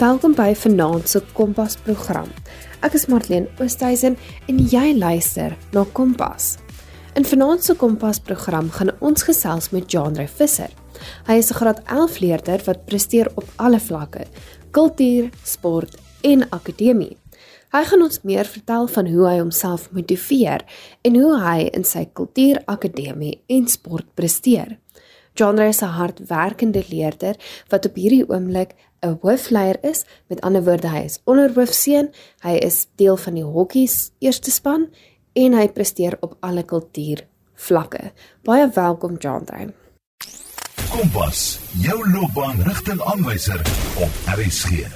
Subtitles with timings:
[0.00, 2.30] Welkom by Vanaand se Kompas program.
[2.80, 4.14] Ek is Marlene Oosthuizen
[4.48, 6.54] en jy luister na Kompas.
[7.20, 10.72] In Vanaand se Kompas program gaan ons gesels met Jean-Ray Visser.
[11.28, 14.24] Hy is 'n graad 11 leerder wat presteer op alle vlakke:
[14.70, 17.18] kultuur, sport en akademie.
[17.72, 20.64] Hy gaan ons meer vertel van hoe hy homself motiveer
[21.02, 24.78] en hoe hy in sy kultuurakademie en sport presteer.
[25.34, 27.36] Genre is 'n hardwerkende leerder
[27.68, 30.04] wat op hierdie oomblik 'n hoofleier is.
[30.26, 32.10] Met ander woorde, hy is onderhoofseun,
[32.44, 34.88] hy is deel van die hokkies eerste span
[35.32, 38.12] en hy presteer op alle kultuur vlakke.
[38.44, 39.72] Baie welkom Genre.
[40.90, 43.60] Kompas, jou loopbaan rigtingaanwyser
[44.02, 44.88] op RSG.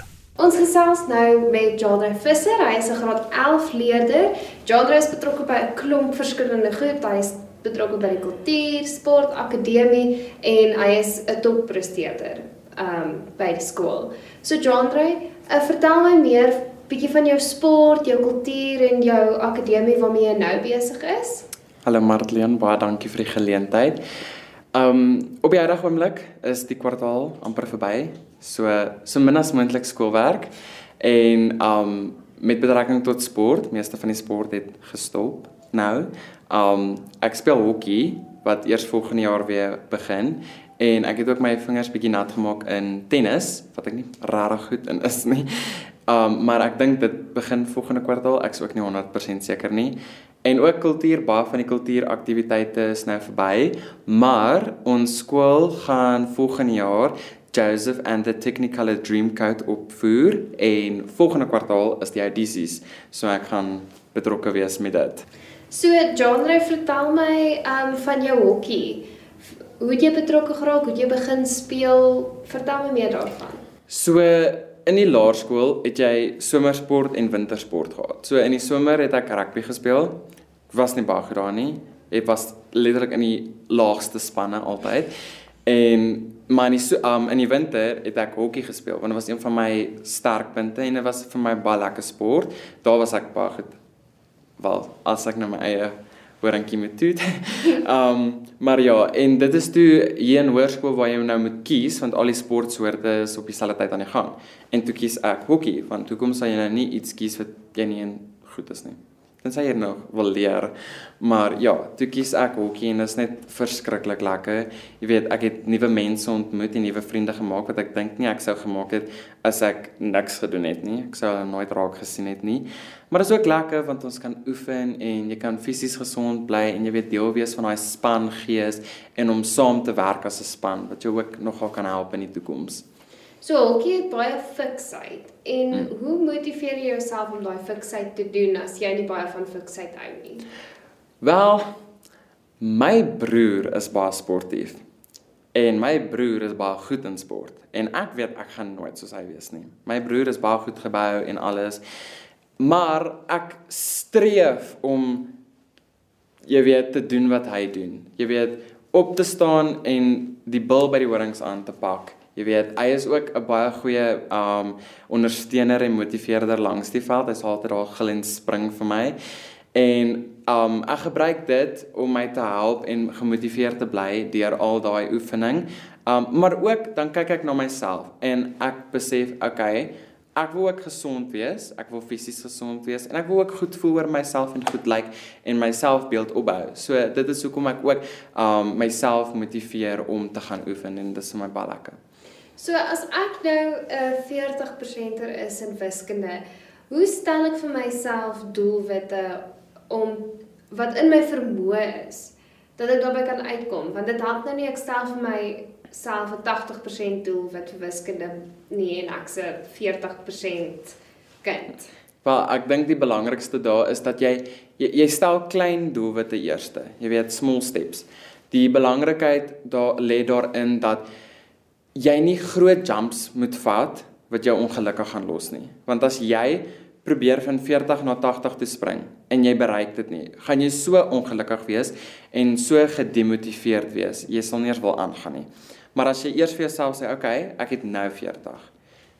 [0.42, 2.58] Ons gesels nou met Jadra Visser.
[2.58, 4.34] Hy is 'n graad 11 leerder.
[4.64, 7.06] Jadra is betrokke by 'n klomp verskillende groepe.
[7.06, 7.32] Hy is
[7.62, 14.12] betrokke by die kultuur, sport, akademie en hy is 'n toppresteerder um by die skool.
[14.42, 15.06] So Jadra,
[15.48, 16.52] uh, vertel my meer
[16.90, 21.34] bietjie van jou sport, jou kultuur en jou akademie waarmee jy nou besig is.
[21.84, 24.02] Hallo Martleen, baie dankie vir die geleentheid.
[24.74, 28.08] Um op die huidige oomblik is die kwartaal amper verby.
[28.42, 28.68] So
[29.06, 30.48] so min as moontlik skoolwerk
[30.98, 31.96] en um
[32.44, 36.08] met betrekking tot sport, meeste van die sport het gestop nou.
[36.50, 40.34] Um ek speel hokkie wat eers volgende jaar weer begin
[40.82, 44.68] en ek het ook my vingers bietjie nat gemaak in tennis wat ek nie regtig
[44.68, 45.44] goed in is nie.
[46.10, 48.42] Um maar ek dink dit begin volgende kwartaal.
[48.44, 49.94] Ek's ook nie 100% seker nie.
[50.44, 53.70] En ook kultuur, baie van die kultuuraktiwiteite is nou verby,
[54.04, 57.14] maar ons skool gaan volgende jaar
[57.54, 62.82] Joseph and the Technicolor Dreamcoat opvoer en volgende kwartaal is die audisies.
[63.10, 63.78] So ek gaan
[64.12, 65.24] betrokke wees met dit.
[65.72, 69.13] So Genre, vertel my um van jou hokkie.
[69.84, 70.86] Hoe het jy betrokke geraak?
[70.86, 72.06] Hoe het jy begin speel?
[72.48, 73.50] Vertel my meer daarvan.
[73.84, 74.22] So
[74.88, 78.22] in die laerskool het jy somersport en wintersport gehad.
[78.24, 80.08] So in die somer het ek rugby gespeel.
[80.70, 81.74] Ek was nie baie goed daar nie.
[82.08, 83.36] Ek was letterlik in die
[83.76, 85.12] laagste spanne altyd.
[85.68, 86.08] En
[86.48, 89.28] maar in die so, um, in die winter het ek hokkie gespeel want dit was
[89.28, 89.68] een van my
[90.04, 92.56] sterkpunte en dit was vir my baie lekker sport.
[92.88, 93.76] Daar was ek baie goed.
[94.64, 95.92] Wel, as ek nou my eie
[96.44, 97.22] hoorantjie moet doen.
[97.84, 98.26] Ehm um,
[98.64, 102.14] maar ja, en dit is toe hier in hoërskool waar jy nou moet kies want
[102.14, 104.30] al die sportsoorte is op dieselfde tyd aan die gang.
[104.72, 107.52] En toe kies ek hokkie want toe kom sal jy nou nie iets kies wat
[107.76, 108.06] jy nie
[108.54, 108.94] goed is nie
[109.44, 110.70] tensy jy nog wil leer.
[111.20, 114.70] Maar ja, toe kies ek hokkie en dit is net verskriklik lekker.
[115.02, 118.30] Jy weet, ek het nuwe mense ontmoet en nuwe vriende gemaak wat ek dink nie
[118.30, 119.12] ek sou gemaak het
[119.44, 121.02] as ek niks gedoen het nie.
[121.10, 122.62] Ek sou hulle nooit raak gesien het nie.
[123.14, 126.72] Maar dit is ook lekker want ons kan oefen en jy kan fisies gesond bly
[126.74, 128.80] en jy weet deel wees van daai span gees
[129.14, 132.24] en om saam te werk as 'n span wat jou ook nogal kan help in
[132.26, 132.82] die toekoms.
[133.38, 135.30] So hokkie het baie fiksheid.
[135.42, 135.86] En hmm.
[136.00, 139.94] hoe motiveer jy jouself om daai fiksheid te doen as jy nie baie van fiksheid
[139.94, 140.46] hou nie?
[141.18, 141.62] Wel,
[142.58, 144.74] my broer is baie sportief.
[145.52, 149.12] En my broer is baie goed in sport en ek weet ek gaan nooit soos
[149.12, 149.66] hy wees nie.
[149.86, 151.80] My broer is baie goed gebou en alles.
[152.56, 155.26] Maar ek streef om
[156.46, 158.02] jy weet te doen wat hy doen.
[158.16, 158.58] Jy weet
[158.94, 162.88] op te staan en die bil by die horings aan te pak Jy weet, hy
[162.90, 164.74] is ook 'n baie goeie um
[165.08, 167.28] ondersteuner en motiveerder langs die veld.
[167.28, 169.14] Hy's altyd daar gil en spring vir my.
[169.72, 170.08] En
[170.48, 175.12] um ek gebruik dit om my te help en gemotiveerd te bly deur al daai
[175.12, 175.66] oefening.
[176.06, 179.94] Um maar ook dan kyk ek na myself en ek besef, okay,
[180.34, 183.76] ek wil ook gesond wees, ek wil fisies gesond wees en ek wil ook goed
[183.78, 186.72] voel oor myself en goed lyk like, en my selfbeeld opbou.
[186.74, 188.02] So dit is hoekom ek ook
[188.44, 191.94] um myself motiveer om te gaan oefen en dit is vir my baie lekker.
[192.56, 196.42] So as ek nou 'n uh, 40%er is in wiskunde,
[196.88, 199.42] hoe stel ek vir myself doelwitte
[199.88, 200.16] om
[200.70, 202.32] wat in my vermoë is
[202.76, 203.92] dat ek daarbey kan uitkom?
[203.94, 205.42] Want dit help nou nie ek stel vir my
[205.94, 208.30] self 'n 80% doelwit vir wiskunde
[208.70, 209.44] nie en ek se
[209.78, 210.94] 40%
[211.42, 211.88] kind.
[212.24, 214.44] Wel, ek dink die belangrikste daar is dat jy
[214.78, 216.86] jy, jy stel klein doelwitte eerste.
[217.00, 218.04] Jy weet small steps.
[218.54, 221.06] Die belangrikheid daar lê daarin dat
[221.94, 225.68] jy nie groot jumps moet vat wat jou ongelukkig gaan los nie.
[225.86, 226.64] Want as jy
[227.04, 230.96] probeer van 40 na 80 te spring en jy bereik dit nie, gaan jy so
[230.96, 231.92] ongelukkig wees
[232.32, 234.24] en so gedemotiveerd wees.
[234.28, 235.46] Jy sal nie eens wil aangaan nie.
[235.94, 238.72] Maar as jy eers vir jouself sê, "Oké, okay, ek het nou 40."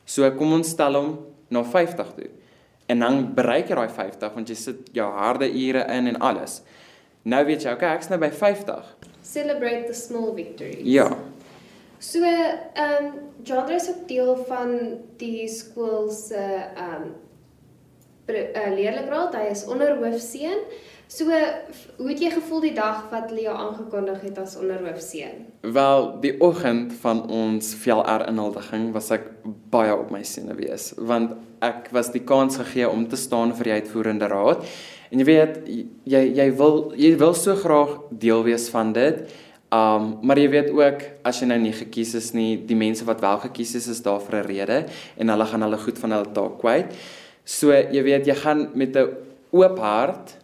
[0.05, 1.19] So kom ons stel hom
[1.49, 2.31] na 50 toe.
[2.87, 6.63] En dan bereik jy daai 50 want jy sit jou harde ure in en alles.
[7.25, 10.83] Nou weet jy, "Oké, okay, ek's nou by 50." Celebrate the small victories.
[10.83, 11.17] Ja.
[11.99, 13.13] So, ehm um,
[13.43, 16.37] John is ook deel van die skool se
[16.77, 17.15] ehm um,
[18.75, 19.35] leerlingraad.
[19.35, 20.61] Hy is onderhoofseun.
[21.07, 21.29] So,
[21.99, 25.45] hoe het jy gevoel die dag wat hulle jou aangekondig het as onderhoofseun?
[25.77, 29.27] Wel, die oggend van ons VLR inhuldiging was ek
[29.73, 31.35] baie op my senuwees want
[31.65, 34.65] ek was die kans gegee om te staan vir die uitvoerende raad.
[35.13, 35.59] En jy weet,
[36.09, 39.27] jy jy wil jy wil so graag deel wees van dit.
[39.75, 43.21] Um maar jy weet ook as jy nou nie gekies is nie, die mense wat
[43.21, 44.79] wel gekies is is daar vir 'n rede
[45.21, 46.97] en hulle gaan hulle goed van hulle taak kwyt.
[47.45, 49.13] So jy weet jy gaan met 'n
[49.53, 50.44] oop hart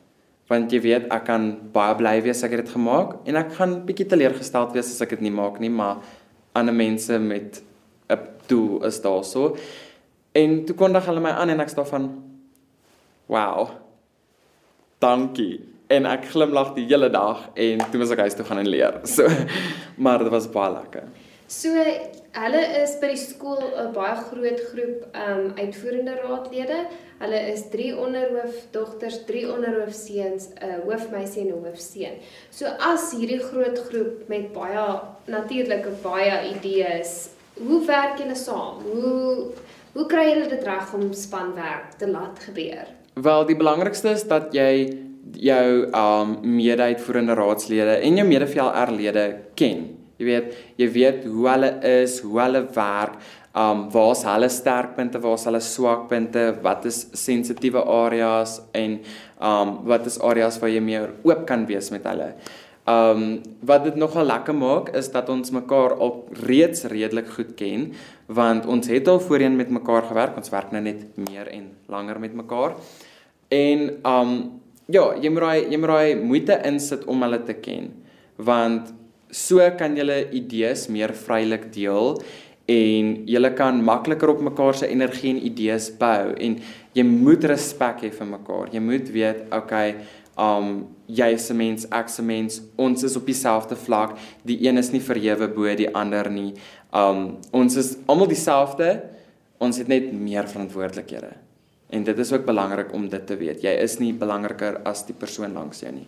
[0.50, 3.76] want jy weet ek kan baie bly wees ek het dit gemaak en ek gaan
[3.86, 6.02] bietjie teleurgesteld wees as ek dit nie maak nie, maar
[6.58, 7.62] ander mense met
[8.10, 8.18] 'n
[8.50, 9.56] doel is daarso.
[10.34, 12.22] En toe kondig hulle my aan en ek staan van
[13.26, 13.70] wow.
[14.98, 15.60] Dankie.
[15.88, 19.00] En ek glimlag die hele dag en toe was ek huis toe gaan en leer.
[19.14, 19.28] So
[19.96, 21.06] maar dit was baie lekker.
[21.46, 21.70] So,
[22.32, 26.86] hulle is by die skool 'n baie groot groep um, uitvoerende raadlede.
[27.20, 32.14] Hulle is 3 onderhoofdogters, 3 onderhoofseuns, 'n hoofmeisie en 'n hoofseun.
[32.50, 38.82] So as hierdie groot groep met baie natuurlike baie idees, hoe werk julle saam?
[38.92, 39.52] Hoe
[39.92, 42.86] hoe kry julle dit reg om spanwerk te laat gebeur?
[43.14, 44.96] Wel, die belangrikste is dat jy
[45.32, 49.99] jou um mede-uitvoerende raadslede en jou mede-VLR-lede ken.
[50.20, 53.20] Jy weet, jy weet hoe hulle is, hoe hulle werk,
[53.56, 59.00] um waar's hulle sterkpunte, waar's hulle swakpunte, wat is sensitiewe areas en
[59.42, 62.34] um wat is areas waar jy meer oop kan wees met hulle.
[62.90, 66.14] Um wat dit nogal lekker maak is dat ons mekaar al
[66.46, 67.90] reeds redelik goed ken
[68.28, 72.20] want ons het al voorheen met mekaar gewerk, ons werk nou net meer en langer
[72.22, 72.76] met mekaar.
[73.50, 74.36] En um
[74.90, 77.90] ja, jy moet daai jy moet daai moeite insit om hulle te ken
[78.40, 78.94] want
[79.32, 82.16] so kan julle idees meer vrylik deel
[82.70, 86.56] en julle kan makliker op mekaar se energie en idees bou en
[86.94, 88.70] jy moet respek hê vir mekaar.
[88.74, 89.96] Jy moet weet, okay,
[90.40, 94.16] um jy is 'n mens, ek is 'n mens, ons is op dieselfde vlak.
[94.44, 96.54] Die een is nie verhewe bo die ander nie.
[96.92, 99.02] Um ons is almal dieselfde.
[99.58, 101.32] Ons het net meer verantwoordelikhede.
[101.90, 103.62] En dit is ook belangrik om dit te weet.
[103.62, 106.06] Jy is nie belangriker as die persoon langs jou nie.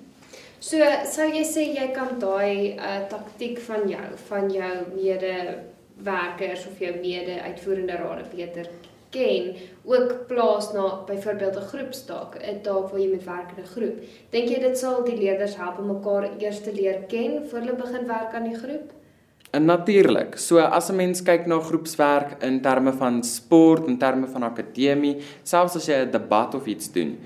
[0.62, 0.78] So,
[1.10, 6.92] sou jy sê jy kan daai uh, taktiek van jou, van jou medewerkers of jou
[7.00, 8.68] mede-uitvoerende rade beter
[9.12, 13.72] ken, ook plaas na byvoorbeeld 'n groepstaak, 'n taak waar jy met werk in 'n
[13.74, 13.96] groep.
[14.30, 17.76] Dink jy dit sal die leerders help om mekaar eers te leer ken voor hulle
[17.76, 18.92] begin werk aan die groep?
[19.50, 24.26] En natuurlik, so as 'n mens kyk na groepswerk in terme van sport, in terme
[24.26, 27.18] van akademie, selfs as jy 'n debat of iets doen,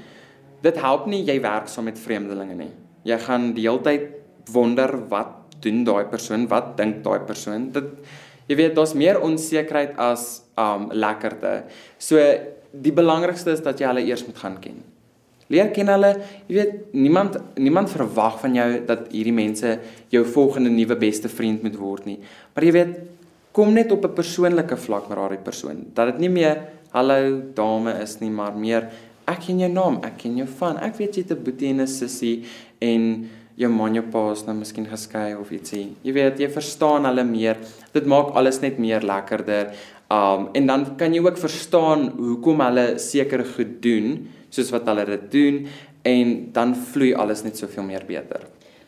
[0.63, 2.86] dit help nie jy werk saam met vreemdelinge nie.
[3.07, 4.09] Jy gaan die hele tyd
[4.53, 7.71] wonder wat doen daai persoon, wat dink daai persoon?
[7.75, 7.93] Dit
[8.47, 11.65] jy weet, daar's meer onsekerheid as um lekkerte.
[11.99, 12.21] So
[12.73, 14.79] die belangrikste is dat jy hulle eers moet gaan ken.
[15.53, 16.13] Leer ken hulle.
[16.51, 19.77] Jy weet, niemand niemand verwag van jou dat hierdie mense
[20.15, 22.19] jou volgende nuwe beste vriend moet word nie.
[22.55, 22.97] Maar jy weet,
[23.57, 25.87] kom net op 'n persoonlike vlak met daardie persoon.
[25.95, 28.91] Dat dit nie meer hallo dame is nie, maar meer
[29.27, 30.79] ek ken jou naam, ek ken jou van.
[30.79, 32.45] Ek weet jy het 'n boetie en 'n sussie
[32.81, 35.95] en jou man jou pa is nou miskien geskei of ietsie.
[36.05, 37.57] Jy weet, jy verstaan hulle meer.
[37.93, 39.73] Dit maak alles net meer lekkerder.
[40.11, 45.05] Um en dan kan jy ook verstaan hoekom hulle sekere goed doen soos wat hulle
[45.07, 45.67] dit doen
[46.03, 48.47] en dan vloei alles net soveel meer beter.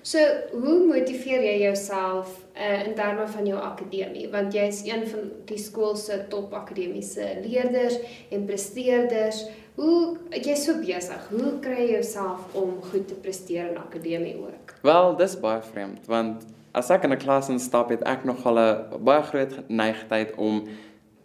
[0.08, 4.28] So, hoe motiveer jy jouself uh, in terme van jou akademie?
[4.32, 7.98] Want jy is een van die skool se top akademiese leerders
[8.32, 9.42] en presteerders.
[9.78, 11.26] Hoe jy's so besig.
[11.30, 14.74] Hoe kry jy jouself om goed te presteer in akademie ook?
[14.82, 16.42] Wel, dis baie vreemd want
[16.78, 20.66] as ek in 'n klas instap het ek nogal 'n baie groot neigtheid om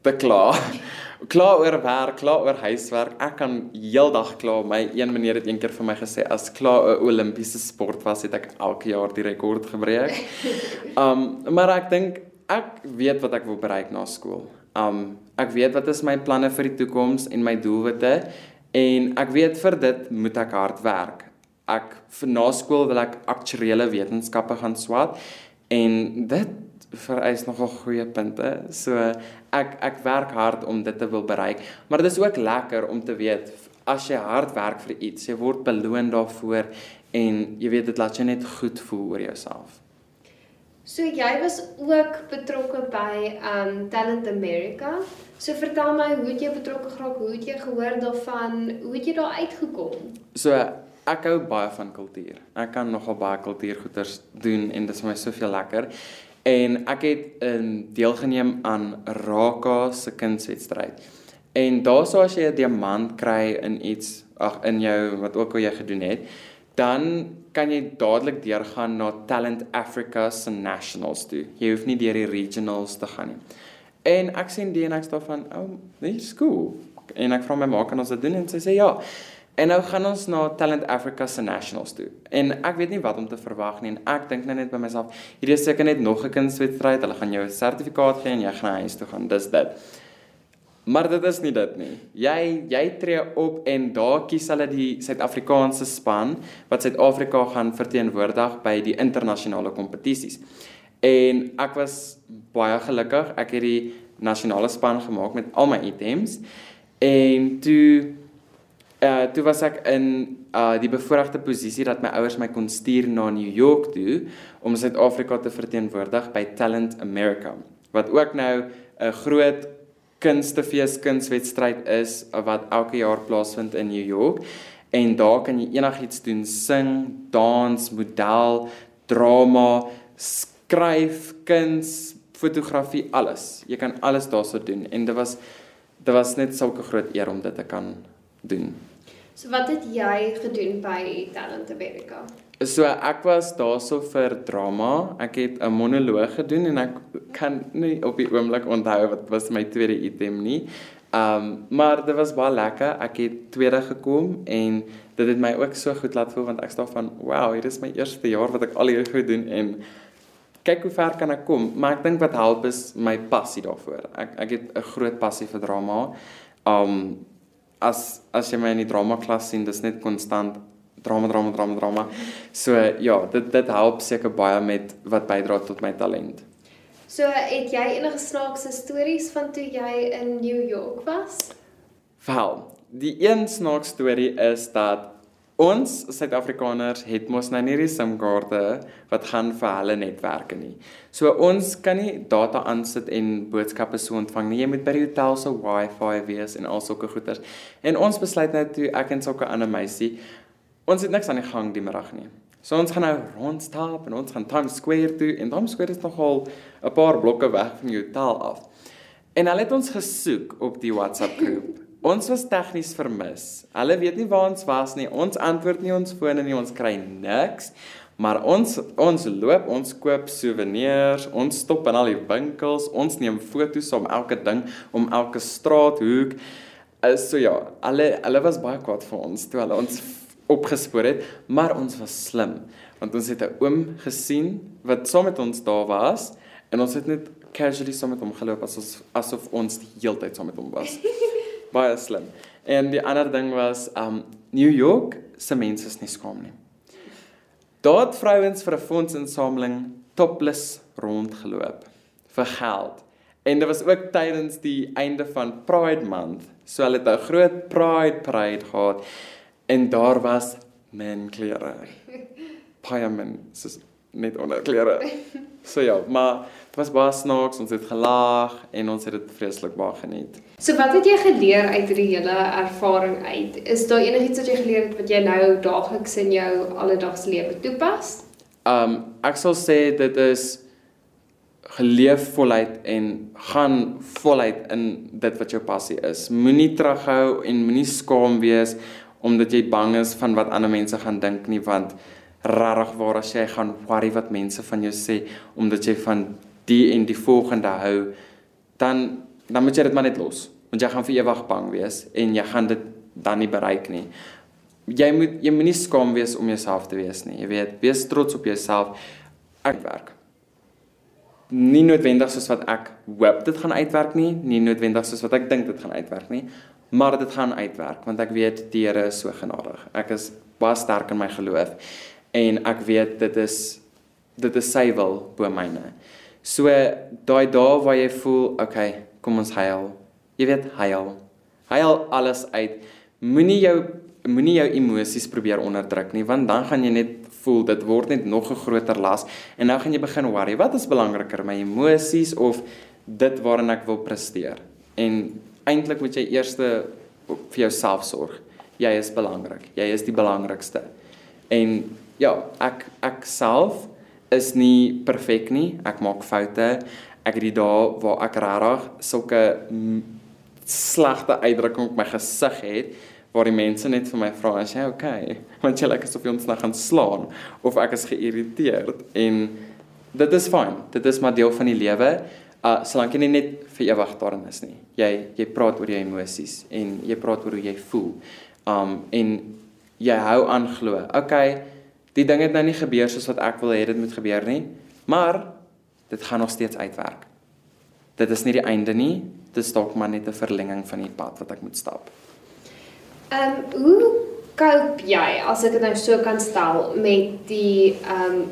[0.04, 0.54] te kla.
[1.34, 3.16] Kla oor werk, kla oor huiswerk.
[3.20, 4.62] Ek kan heeldag kla.
[4.62, 8.34] My een meneer het eendag vir my gesê as kla 'n Olimpiese sport was, het
[8.34, 10.14] ek elke jaar die rekord gebreek.
[11.04, 12.20] Um maar ek dink
[12.50, 14.46] ek weet wat ek wil bereik na skool.
[14.80, 15.04] Um
[15.40, 18.14] ek weet wat is my planne vir die toekoms en my doelwitte
[18.78, 21.26] en ek weet vir dit moet ek hard werk.
[21.70, 25.18] Ek vir na skool wil ek aktuariële wetenskappe gaan swat
[25.74, 26.54] en dit
[27.06, 28.50] vereis nogal goeie punte.
[28.74, 28.98] So
[29.54, 33.02] ek ek werk hard om dit te wil bereik, maar dit is ook lekker om
[33.06, 33.54] te weet
[33.90, 36.70] as jy hard werk vir iets, jy word beloon daarvoor
[37.14, 39.83] en jy weet dit laat jou net goed voel oor jouself.
[40.84, 44.98] So jy was ook betrokke by um Talent America.
[45.40, 47.22] So vertel my, hoe het jy betrokke geraak?
[47.22, 48.58] Hoe het jy gehoor daarvan?
[48.82, 50.12] Hoe het jy daar uitgekom?
[50.36, 50.52] So
[51.08, 52.44] ek hou baie van kultuur.
[52.60, 55.88] Ek kan nogal baie kultuurgoeders doen en dit is vir my soveel lekker.
[56.52, 58.90] En ek het in deelgeneem aan
[59.24, 61.00] Raka se kunswedstryd.
[61.56, 65.64] En daarso as jy 'n diamant kry in iets, ag in jou wat ook al
[65.64, 66.28] jy gedoen het,
[66.76, 71.46] dan kan jy dadelik deurgaan na Talent Africa se nationals toe.
[71.60, 73.60] Jy hoef nie deur die regionals te gaan nie.
[74.04, 76.76] En ek sien die en ek sê van, "O, oh, dis cool."
[77.16, 78.98] En ek vra my ma kan ons dit doen en sy sê ja.
[79.56, 82.08] En nou gaan ons na Talent Africa se nationals toe.
[82.32, 84.78] En ek weet nie wat om te verwag nie en ek dink nou net by
[84.78, 87.02] myself, hierdie is seker net nog 'n kunstwedstryd.
[87.02, 89.28] Hulle gaan jou 'n sertifikaat gee en jy gaan huis toe gaan.
[89.28, 89.68] Dis dit.
[90.84, 91.92] Maar dit is nie dit nie.
[92.26, 92.40] Jy
[92.72, 96.36] jy tree op en daar kies hulle die Suid-Afrikaanse span
[96.72, 100.42] wat Suid-Afrika gaan verteenwoordig by die internasionale kompetisies.
[101.04, 102.18] En ek was
[102.56, 103.32] baie gelukkig.
[103.40, 106.42] Ek het die nasionale span gemaak met al my items.
[107.04, 108.20] En toe
[109.04, 110.06] uh toe was ek in
[110.56, 114.26] uh die bevoordeelde posisie dat my ouers my kon stuur na New York toe
[114.64, 117.56] om Suid-Afrika te verteenwoordig by Talent America
[117.94, 118.64] wat ook nou
[119.00, 119.68] 'n groot
[120.24, 124.44] kunstefees kunswedstryd is wat elke jaar plaasvind in New York
[124.94, 126.90] en daar kan jy enigiets doen sing,
[127.34, 128.68] dans, model,
[129.10, 133.64] drama, skryf, kuns, fotografie, alles.
[133.68, 135.38] Jy kan alles daarso doen en dit was
[136.04, 137.94] dit was net sulke groot eer om dit te kan
[138.42, 138.74] doen.
[139.34, 142.26] So wat het jy gedoen by Talent America?
[142.62, 145.16] So ek was daarso vir drama.
[145.20, 146.94] Ek het 'n monoloog gedoen en ek
[147.32, 150.68] kan nie op die oomblik onthou wat was my tweede item nie.
[151.12, 153.02] Um maar dit was baie lekker.
[153.02, 154.84] Ek het tweede gekom en
[155.16, 157.80] dit het my ook so goed laat voel want ek staan van wow, hier is
[157.80, 159.82] my eerste jaar wat ek al hier goed doen en
[160.64, 161.72] kyk hoe ver kan ek kom.
[161.76, 164.10] Maar ek dink wat help is my passie daarvoor.
[164.16, 166.14] Ek ek het 'n groot passie vir drama.
[166.66, 167.26] Um
[167.82, 170.58] as as jy my in die drama klas sien, dis net konstant
[171.04, 172.08] drama drama drama drama.
[172.52, 176.44] So ja, dit dit help seker baie met wat bydra tot my talent.
[177.08, 181.52] So het jy enige snaakse stories van toe jy in New York was?
[182.26, 185.14] Wel, die een snaakse storie is dat
[185.62, 188.62] Ons Suid-Afrikaners het mos nou nie die SIM-kaarte
[189.12, 190.72] wat gaan vir hulle netwerke nie.
[191.14, 194.64] So ons kan nie data aansit en boodskappe so ontvang nie.
[194.64, 197.44] Jy moet by die hotel se Wi-Fi wees en al sulke goeders.
[197.86, 200.16] En ons besluit nou toe ek en sulke ander meisie,
[200.86, 202.28] ons het niks aan die gang die middag nie.
[202.64, 206.04] So ons gaan nou rondstap en ons gaan Times Square toe en Times Square is
[206.04, 206.48] nogal
[206.84, 208.62] 'n paar blokke weg van die hotel af.
[209.36, 211.80] En hulle het ons gesoek op die WhatsApp groep.
[212.02, 213.66] Ons was tegnies vermis.
[213.74, 215.10] Hulle weet nie waar ons was nie.
[215.10, 216.56] Ons antwoord nie ons fone nie.
[216.56, 217.72] Ons kry niks.
[218.16, 223.40] Maar ons ons loop, ons koop souvenirs, ons stop in al die winkels, ons neem
[223.40, 224.62] foto's om elke ding,
[224.92, 226.36] om elke straathoek.
[227.04, 229.98] Is so ja, hulle hulle was baie kwaad vir ons toe hulle ons
[230.48, 232.60] opgespoor het, maar ons was slim
[233.04, 236.32] want ons het 'n oom gesien wat saam met ons daar was
[236.72, 240.36] en ons het net casually saam met hom geloop asof asof ons die hele tyd
[240.36, 241.00] saam met hom was.
[241.78, 242.30] baie slim.
[242.66, 246.54] En die ander ding was um New York se mense is nie skaam nie.
[247.82, 251.86] Daar het vrouens vir 'n fondsinsameling topless rondgeloop
[252.28, 253.04] vir geld.
[253.44, 256.44] En dit was ook tydens die einde van Pride Month.
[256.66, 259.04] So hulle het 'n groot Pride Parade gehad
[259.66, 260.56] en daar was
[260.90, 261.74] men klere.
[262.84, 263.80] Baie men, soos
[264.12, 265.00] net onder klere.
[265.64, 269.78] So ja, maar dit was baie snaaks, ons het gelag en ons het dit vreeslik
[269.80, 270.42] baie geniet.
[270.60, 273.62] So wat het jy geleer uit hierdie hele ervaring uit?
[273.64, 277.56] Is daar enigiets wat jy geleer het wat jy nou daagliks in jou alledaagse lewe
[277.64, 278.20] toepas?
[278.68, 280.46] Um ek sal sê dit is
[281.78, 283.06] geleef voluit en
[283.50, 283.78] gaan
[284.20, 284.84] voluit in
[285.24, 286.28] dit wat jou passie is.
[286.30, 288.76] Moenie terughou en moenie skaam wees
[289.24, 291.96] omdat jy bang is van wat ander mense gaan dink nie want
[292.44, 295.22] rarig waar as jy gaan worry wat mense van jou sê
[295.56, 296.26] omdat jy van
[296.68, 297.98] die en die volgende hou
[298.82, 299.06] dan
[299.48, 300.48] dan moet jy dit maar net los.
[300.72, 304.08] Want jy gaan vir ewig bang wees en jy gaan dit dan nie bereik nie.
[304.88, 307.78] Jy moet jy moenie skaam wees om jouself te wees nie jy weet.
[307.84, 309.00] Wees trots op jouself.
[309.64, 310.12] Ek werk
[311.54, 315.50] nie noodwendig soos wat ek hoop dit gaan uitwerk nie nie noodwendig soos wat ek
[315.52, 316.48] dink dit gaan uitwerk nie
[316.94, 320.32] maar dit gaan uitwerk want ek weet die Here is so genadig ek is
[320.62, 321.74] baie sterk in my geloof
[322.34, 323.84] en ek weet dit is
[324.40, 325.92] dit is sy wil bo myne.
[326.44, 326.72] So
[327.28, 329.92] daai dae waar jy voel, okay, kom ons huil.
[330.42, 331.14] Jy weet, huil.
[331.72, 332.82] Huil alles uit.
[333.24, 333.78] Moenie jou
[334.24, 338.24] moenie jou emosies probeer onderdruk nie, want dan gaan jy net voel dit word net
[338.24, 339.26] nog 'n groter las
[339.58, 342.62] en nou gaan jy begin worry, wat is belangriker, my emosies of
[343.06, 344.64] dit waarin ek wil presteer?
[344.96, 346.88] En eintlik moet jy eers vir
[347.56, 348.36] jouself sorg.
[348.82, 349.70] Jy is belangrik.
[349.78, 350.84] Jy is die belangrikste.
[351.54, 351.80] En
[352.22, 353.86] ja, ek ek self
[354.34, 355.78] is nie perfek nie.
[355.86, 356.70] Ek maak foute.
[357.24, 359.44] Ek het die dae waar ek regtig sulke
[360.66, 362.94] slegte uitdrukking op my gesig het
[363.34, 366.36] waar die mense net vir my vra as jy okay, want jy lyk asof jy
[366.36, 367.26] ons nou gaan slaan
[367.66, 369.40] of ek is geïrriteerd en
[370.14, 370.76] dit is fyn.
[370.94, 372.10] Dit is maar deel van die lewe.
[372.64, 374.78] Uh solank jy nie net vir ewig daarin is nie.
[374.96, 378.14] Jy jy praat oor jou emosies en jy praat oor hoe jy voel.
[378.70, 379.34] Um en
[380.00, 381.02] jy hou aan glo.
[381.12, 381.58] Okay,
[382.16, 384.64] die ding het nou nie gebeur soos wat ek wil hê dit moet gebeur nie,
[385.12, 385.42] maar
[386.10, 387.28] dit gaan nog steeds uitwerk.
[388.16, 389.24] Dit is nie die einde nie.
[389.54, 392.10] Dit is dalk maar net 'n verlenging van die pad wat ek moet stap.
[393.30, 394.12] Ehm um, hoe
[394.56, 398.46] cope jy as ek dit nou so kan stel met die ehm um,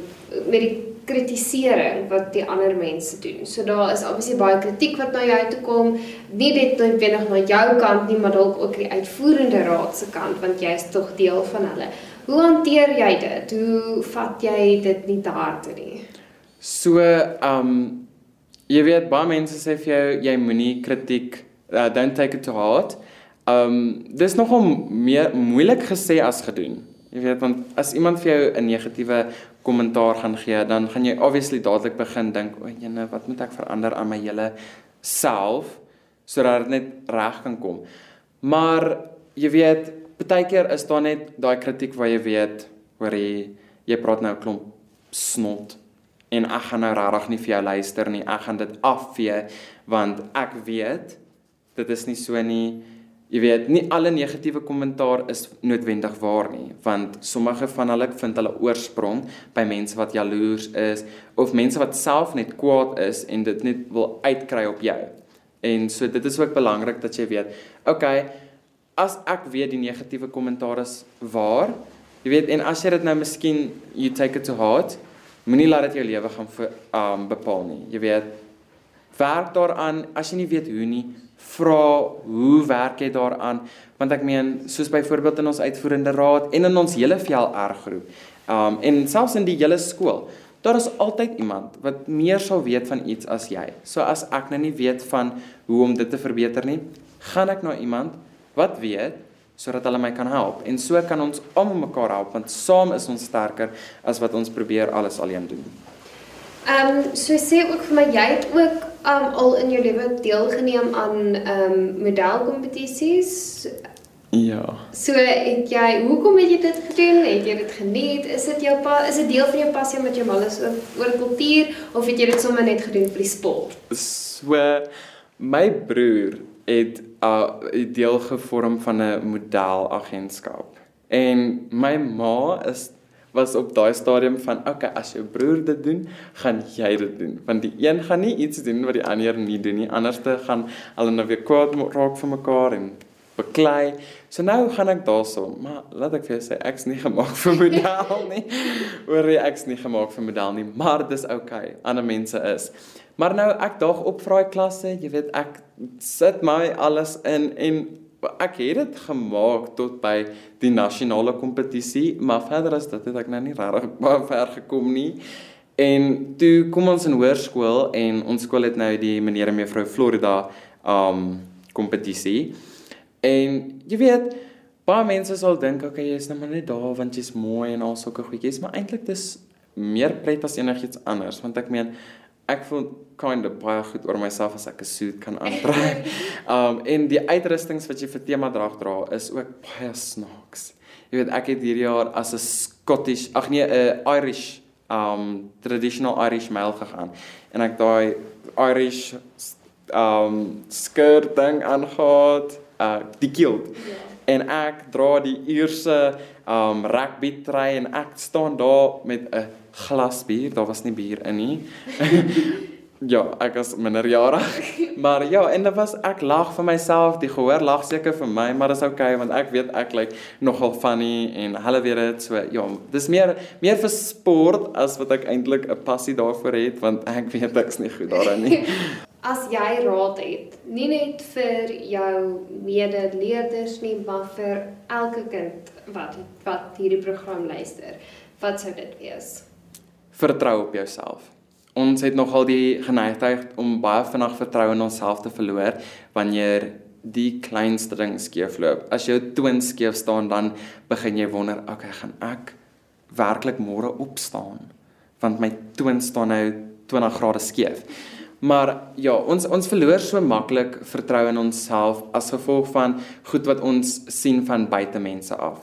[0.50, 3.46] met die kritisering wat die ander mense doen.
[3.46, 5.92] So daar is obviously baie kritiek wat na jou toe kom,
[6.32, 10.40] nie net noodwendig na jou kant nie, maar dalk ook die uitvoerende raad se kant
[10.42, 11.92] want jy is tog deel van hulle.
[12.26, 13.56] Hoe hanteer jy dit?
[13.60, 16.04] Hoe vat jy dit nie te harte nie?
[16.62, 17.82] So, ehm um,
[18.72, 21.42] jy weet baie mense sê vir jou jy moenie kritiek
[21.74, 22.96] uh, don't take it to heart.
[23.50, 23.82] Ehm um,
[24.16, 26.80] dis nogal meer moeilik gesê as gedoen.
[27.12, 29.32] Jy weet want as iemand vir jou 'n negatiewe
[29.64, 33.52] kommentaar gaan gee, dan gaan jy obviously dadelik begin dink, o, jene, wat moet ek
[33.52, 34.54] verander aan my hele
[35.02, 35.80] self
[36.26, 37.82] sodat dit net reg kan kom.
[38.40, 38.98] Maar
[39.36, 39.92] jy weet,
[40.28, 42.68] baie keer is daar net daai kritiek waar jy weet,
[43.00, 43.50] hoor jy,
[43.86, 44.64] jy praat nou 'n klomp
[45.12, 45.78] snot
[46.32, 48.24] en ek gaan nou regtig nie vir jou luister nie.
[48.24, 49.48] Ek gaan dit afvee
[49.86, 51.18] want ek weet
[51.76, 52.84] dit is nie so nie
[53.32, 58.40] Jy weet, nie alle negatiewe kommentaar is noodwendig waar nie, want sommige van hulle vind
[58.42, 59.22] hulle oorsprong
[59.56, 61.06] by mense wat jaloers is
[61.40, 65.00] of mense wat self net kwaad is en dit net wil uitkry op jou.
[65.64, 67.56] En so dit is ook belangrik dat jy weet,
[67.88, 68.26] okay,
[69.00, 71.72] as ek weet die negatiewe kommentaar is waar,
[72.26, 74.98] jy weet en as jy dit nou miskien you take it to heart,
[75.48, 77.84] moenie laat dit jou lewe gaan vir um bepaal nie.
[77.96, 78.34] Jy weet,
[79.18, 81.06] werk daaraan as jy nie weet hoe nie,
[81.52, 81.86] vra
[82.26, 83.64] hoe werk jy daaraan?
[84.00, 88.22] Want ek meen soos byvoorbeeld in ons uitvoerende raad en in ons hele VLR groep
[88.52, 90.26] um en selfs in die hele skool
[90.62, 93.66] daar is altyd iemand wat meer sal weet van iets as jy.
[93.84, 95.34] So as ek nou nie weet van
[95.66, 96.80] hoe om dit te verbeter nie
[97.34, 98.18] gaan ek na iemand
[98.58, 99.18] wat weet
[99.62, 100.62] sodat hulle my kan help.
[100.66, 104.54] En so kan ons almal mekaar help want saam is ons sterker as wat ons
[104.54, 105.66] probeer alles alleen doen
[106.66, 110.14] Ehm um, so sê ook vir my jy het ook um, al in jou lewe
[110.22, 113.68] deelgeneem aan ehm um, modelkompetisies.
[114.32, 114.64] Ja.
[114.96, 117.24] So het jy hoekom het jy dit gedoen?
[117.26, 118.26] Het jy dit geniet?
[118.26, 120.78] Is dit jou pa is dit deel van jou passie met jou mal is oor,
[121.02, 123.76] oor kultuur of het jy dit sommer net gedoen vir die sport?
[123.92, 124.56] So
[125.38, 130.80] my broer het 'n uh, deel gevorm van 'n modelagentskap.
[131.08, 132.90] En my ma is
[133.36, 136.02] was op daai stadium van okay, as jou broer dit doen,
[136.44, 137.38] gaan jy dit doen.
[137.46, 139.90] Want die een gaan nie iets doen wat die ander nie doen nie.
[139.90, 140.68] Anderste gaan
[140.98, 142.92] hulle nou weer kwaad raak vir mekaar en
[143.40, 143.94] beklei.
[144.30, 147.58] So nou gaan ek daarso, maar laat ek vir jou sê ek's nie gemaak vir
[147.60, 148.44] model nie.
[149.08, 151.78] Oor ek's nie gemaak vir model nie, maar dis okay.
[151.88, 152.70] Ander mense is.
[153.20, 155.60] Maar nou ek daag op vir daai klasse, jy weet ek
[156.04, 157.84] sit my alles in en
[158.22, 160.26] ek het dit gemaak tot by
[160.62, 164.92] die nasionale kompetisie, maar verder as dit het ek nou nie regtig baie ver gekom
[164.94, 165.10] nie.
[165.82, 169.86] En toe kom ons in hoërskool en ons skool het nou die meneer en mevrou
[169.90, 170.36] Florida
[170.86, 171.40] um
[171.74, 172.52] kompetisie.
[173.24, 174.34] En jy weet,
[174.86, 177.96] baie mense sal dink okay, jy's nou maar net daar want jy's mooi en al
[177.98, 179.40] sulke goedjies, maar eintlik dis
[179.74, 181.94] meer pret as enigiets anders want ek meen
[182.52, 182.86] ek voel
[183.22, 186.08] kind of baie goed oor myself as ek 'n suit kan aantrek.
[186.50, 190.74] Um en die uitrustings wat jy vir tema drag dra is ook baie snaaks.
[191.12, 196.20] Jy weet ek het hierdie jaar as 'n Scottish, ag nee, 'n Irish um traditional
[196.26, 197.12] Irish male gegaan
[197.54, 198.16] en ek daai
[198.58, 199.14] Irish
[199.94, 203.68] um skirt ding aangetree, uh die kilt.
[203.68, 203.88] Yeah.
[203.88, 204.10] Ja.
[204.26, 210.24] En ek dra die Ierse um rugby trui en ek staan daar met 'n glas
[210.28, 211.56] bier, daar was nie bier in nie.
[213.14, 214.78] ja, ek was minderjarig.
[215.02, 218.52] Maar ja, en dit was ek lag vir myself, die gehoor lag seker vir my,
[218.58, 222.28] maar dis okay want ek weet ek lyk like, nogal funny en hulle weet dit
[222.28, 226.82] so ja, dis meer meer vir sport as wat ek eintlik 'n passie daarvoor het
[226.82, 228.66] want ek weet ek's nie goed daarin nie.
[229.22, 236.18] As jy raad het, nie net vir jou medeleerders nie, maar vir elke kind wat
[236.44, 238.02] wat hierdie program luister,
[238.42, 239.44] wat sou dit wees?
[240.12, 241.30] Vertrou op jouself.
[241.74, 245.80] Ons het nogal die geneigtheid om baie vinnig vertroue in onsself te verloor
[246.18, 246.68] wanneer
[247.02, 248.86] die kleinste ding skeefloop.
[248.94, 250.52] As jou toon skeef staan, dan
[250.92, 252.54] begin jy wonder, okay, gaan ek
[253.18, 254.70] werklik môre opstaan?
[255.22, 256.46] want my toon staan nou
[256.90, 257.84] 20 grade skeef.
[258.42, 262.98] Maar ja, ons ons verloor so maklik vertroue in onsself as gevolg van
[263.30, 265.62] goed wat ons sien van buite mense af.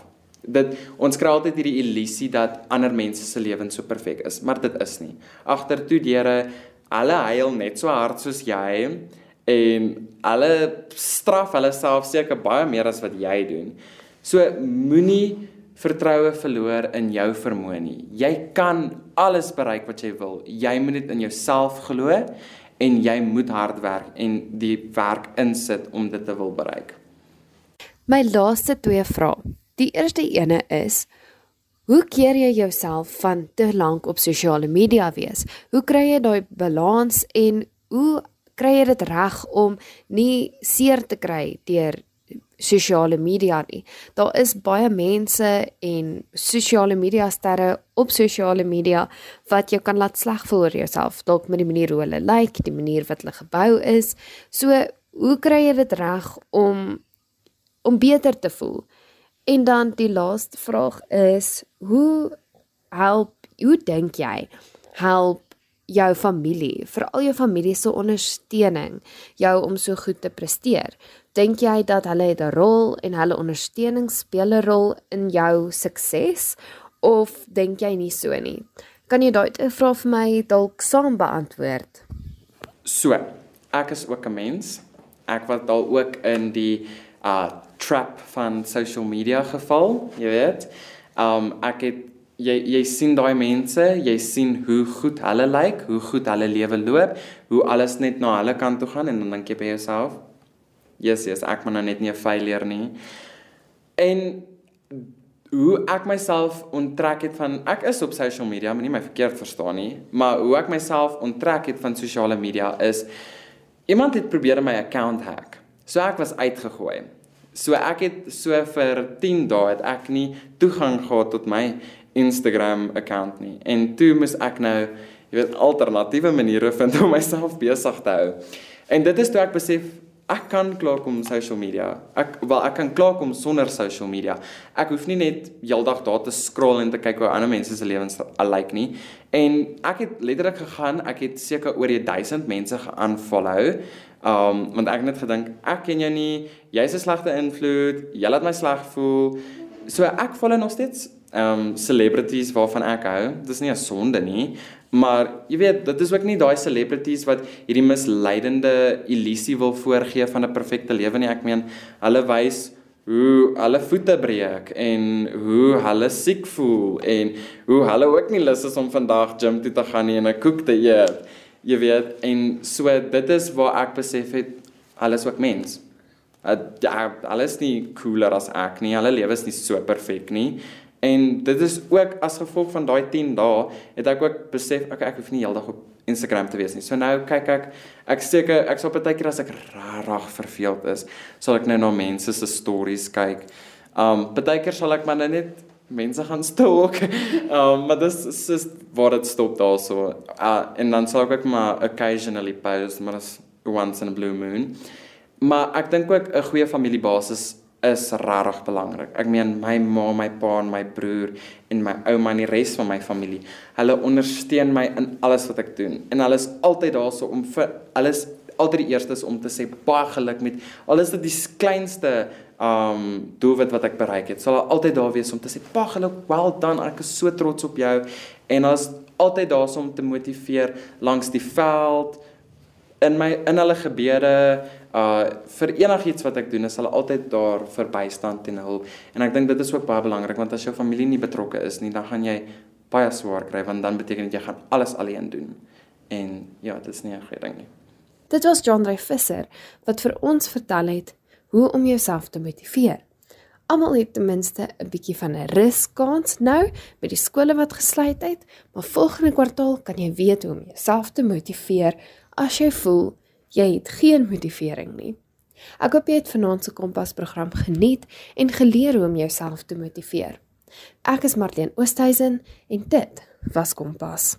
[0.49, 4.61] Dit ons kry altyd hierdie illusie dat ander mense se lewens so perfek is, maar
[4.63, 5.15] dit is nie.
[5.45, 6.37] Agter toe deure
[6.89, 8.89] alle huil net so hard soos jy
[9.49, 9.89] en
[10.29, 10.51] alle
[10.97, 13.71] straf hulle self seker baie meer as wat jy doen.
[14.25, 18.01] So moenie vertroue verloor in jou vermoë nie.
[18.19, 20.41] Jy kan alles bereik wat jy wil.
[20.47, 22.11] Jy moet net in jouself glo
[22.79, 26.95] en jy moet hard werk en die werk insit om dit te wil bereik.
[28.11, 29.55] My laaste twee vrae.
[29.79, 31.07] Die eerste ene is
[31.88, 35.47] Hoe keer jy jouself van te lank op sosiale media wees?
[35.73, 38.19] Hoe kry jy daai balans en hoe
[38.61, 39.79] kry jy dit reg om
[40.12, 41.97] nie seer te kry deur
[42.59, 43.85] sosiale media nie.
[44.19, 45.49] Daar is baie mense
[45.81, 49.07] en sosiale media sterre op sosiale media
[49.53, 52.59] wat jou kan laat sleg voel oor jouself, dalk met die manier hoe hulle lyk,
[52.59, 54.14] like, die manier wat hulle gebou is.
[54.51, 54.75] So,
[55.19, 56.99] hoe kry jy dit reg om
[57.87, 58.83] om beter te voel?
[59.49, 62.39] En dan die laaste vraag is, hoe
[62.93, 64.49] help hoe dink jy
[65.01, 65.55] help
[65.89, 68.99] jou familie, veral jou familie se ondersteuning
[69.41, 70.93] jou om so goed te presteer?
[71.33, 75.73] Dink jy dat hulle het 'n rol en hulle ondersteuning speel 'n rol in jou
[75.73, 76.55] sukses
[77.01, 78.65] of dink jy nie so nie?
[79.09, 82.05] Kan jy daai vraag vir my dalk saam beantwoord?
[82.85, 83.13] So,
[83.73, 84.81] ek is ook 'n mens.
[85.27, 86.87] Ek was al ook in die
[87.25, 90.69] uh trap van social media geval, jy weet.
[91.19, 92.05] Um ek het
[92.38, 96.47] jy jy sien daai mense, jy sien hoe goed hulle lyk, like, hoe goed hulle
[96.51, 97.17] lewe loop,
[97.51, 100.21] hoe alles net na hulle kant toe gaan en dan dink jy by jouself,
[101.03, 102.93] yes, yes, ek moet nou net nie 'n failure nie.
[103.99, 104.43] En
[105.51, 109.75] hoe ek myself onttrek het van ek is op social media, moenie my verkeerd verstaan
[109.75, 113.05] nie, maar hoe ek myself onttrek het van sosiale media is
[113.87, 115.59] iemand het probeer my account hack.
[115.85, 117.17] So ek was uitgegooi.
[117.59, 120.29] So ek het so vir 10 dae het ek nie
[120.62, 121.62] toegang gehad tot my
[122.18, 123.57] Instagram account nie.
[123.66, 124.77] En toe moes ek nou,
[125.33, 128.29] jy weet, alternatiewe maniere vind om myself besig te hou.
[128.88, 129.88] En dit is toe ek besef
[130.29, 131.87] ek kan klaarkom social media.
[132.21, 134.37] Ek wel ek kan klaarkom sonder social media.
[134.77, 137.88] Ek hoef nie net heeldag daar te scroll en te kyk hoe ander mense se
[137.88, 138.90] lewens alike nie.
[139.33, 139.57] En
[139.88, 143.81] ek het letterlik gegaan, ek het seker oor die 1000 mense geunfollow.
[144.24, 146.48] Um want ek het net gedink ek ken jou nie.
[146.72, 148.14] Jy's 'n slegte invloed.
[148.14, 149.38] Jy laat my sleg voel.
[149.87, 153.33] So ek follow nog steeds um celebrities waarvan ek hou.
[153.46, 154.57] Dis nie 'n sonde nie.
[154.90, 160.26] Maar jy weet, dit is ook nie daai celebrities wat hierdie misleidende illusie wil voorgee
[160.26, 161.28] van 'n perfekte lewe nie.
[161.28, 161.64] Ek meen,
[162.00, 162.72] hulle wys
[163.09, 167.31] hoe hulle voete breek en hoe hulle siek voel en
[167.66, 170.40] hoe hulle ook nie lus is om vandag gym toe te gaan nie en 'n
[170.40, 171.24] koek te eet.
[171.68, 174.54] Jy weet, en so dit is waar ek besef het
[175.04, 175.78] alles ook mens.
[176.40, 178.94] Uh, ja, alles nie cooler as ek nie.
[178.96, 180.62] Hulle lewe is nie so perfek nie.
[181.04, 185.04] En dit is ook as gevolg van daai 10 dae het ek ook besef ek
[185.11, 186.83] ek hoef nie heeldag op Instagram te wees nie.
[186.83, 187.68] So nou kyk ek
[188.16, 191.04] ek seker ek sal baie keer as ek rarig verveeld is,
[191.38, 193.44] sal ek nou na mense se stories kyk.
[193.92, 197.01] Um baie keer sal ek maar nou net mense gaan stalk.
[197.51, 200.09] Um maar dis is waar dit stop daarso.
[200.37, 204.33] Uh en dan sal ek ook maar occasionally post, maar as once in a blue
[204.33, 204.77] moon.
[205.38, 209.11] Maar ek dink ook 'n goeie familiebasis is regtig belangrik.
[209.14, 211.31] Ek meen my ma, my pa en my broer
[211.70, 213.40] en my ouma en die res van my familie.
[213.77, 217.44] Hulle ondersteun my in alles wat ek doen en hulle is altyd daar so om
[217.44, 218.27] vir alles
[218.59, 220.59] altyd die eerstes om te sê baie geluk met
[220.90, 222.12] alles dit die kleinste
[222.61, 224.42] um doelwit wat ek bereik het.
[224.42, 226.83] Sal altyd daar wees om te sê baie geluk, well done.
[226.83, 227.94] Ek is so trots op jou
[228.49, 232.18] en hulle is altyd daar so om te motiveer langs die veld
[232.99, 234.33] in my in hulle gebede
[234.99, 235.27] uh
[235.59, 239.35] vir enigiets wat ek doen is hulle altyd daar vir bystand en hulp en ek
[239.35, 242.07] dink dit is ook baie belangrik want as jou familie nie betrokke is nie dan
[242.11, 242.38] gaan jy
[242.90, 245.53] baie swaar kry want dan beteken dit jy gaan alles alleen doen
[246.14, 246.31] en
[246.62, 247.68] ja dit is nie 'n goeie ding nie
[248.29, 249.47] Dit was John Drey Visser
[249.87, 251.14] wat vir ons vertel het
[251.49, 253.07] hoe om jouself te motiveer
[253.69, 258.23] Almal het ten minste 'n bietjie van 'n ruskans nou met die skole wat gesluit
[258.23, 261.95] het, maar volgende kwartaal kan jy weet hoe om jouself te motiveer
[262.31, 265.17] as jy voel jy het geen motivering nie.
[265.79, 269.77] Ek hoop jy het vanaand se Kompas program geniet en geleer hoe om jouself te
[269.77, 270.41] motiveer.
[271.03, 274.39] Ek is Marlene Oosthuizen en dit was Kompas.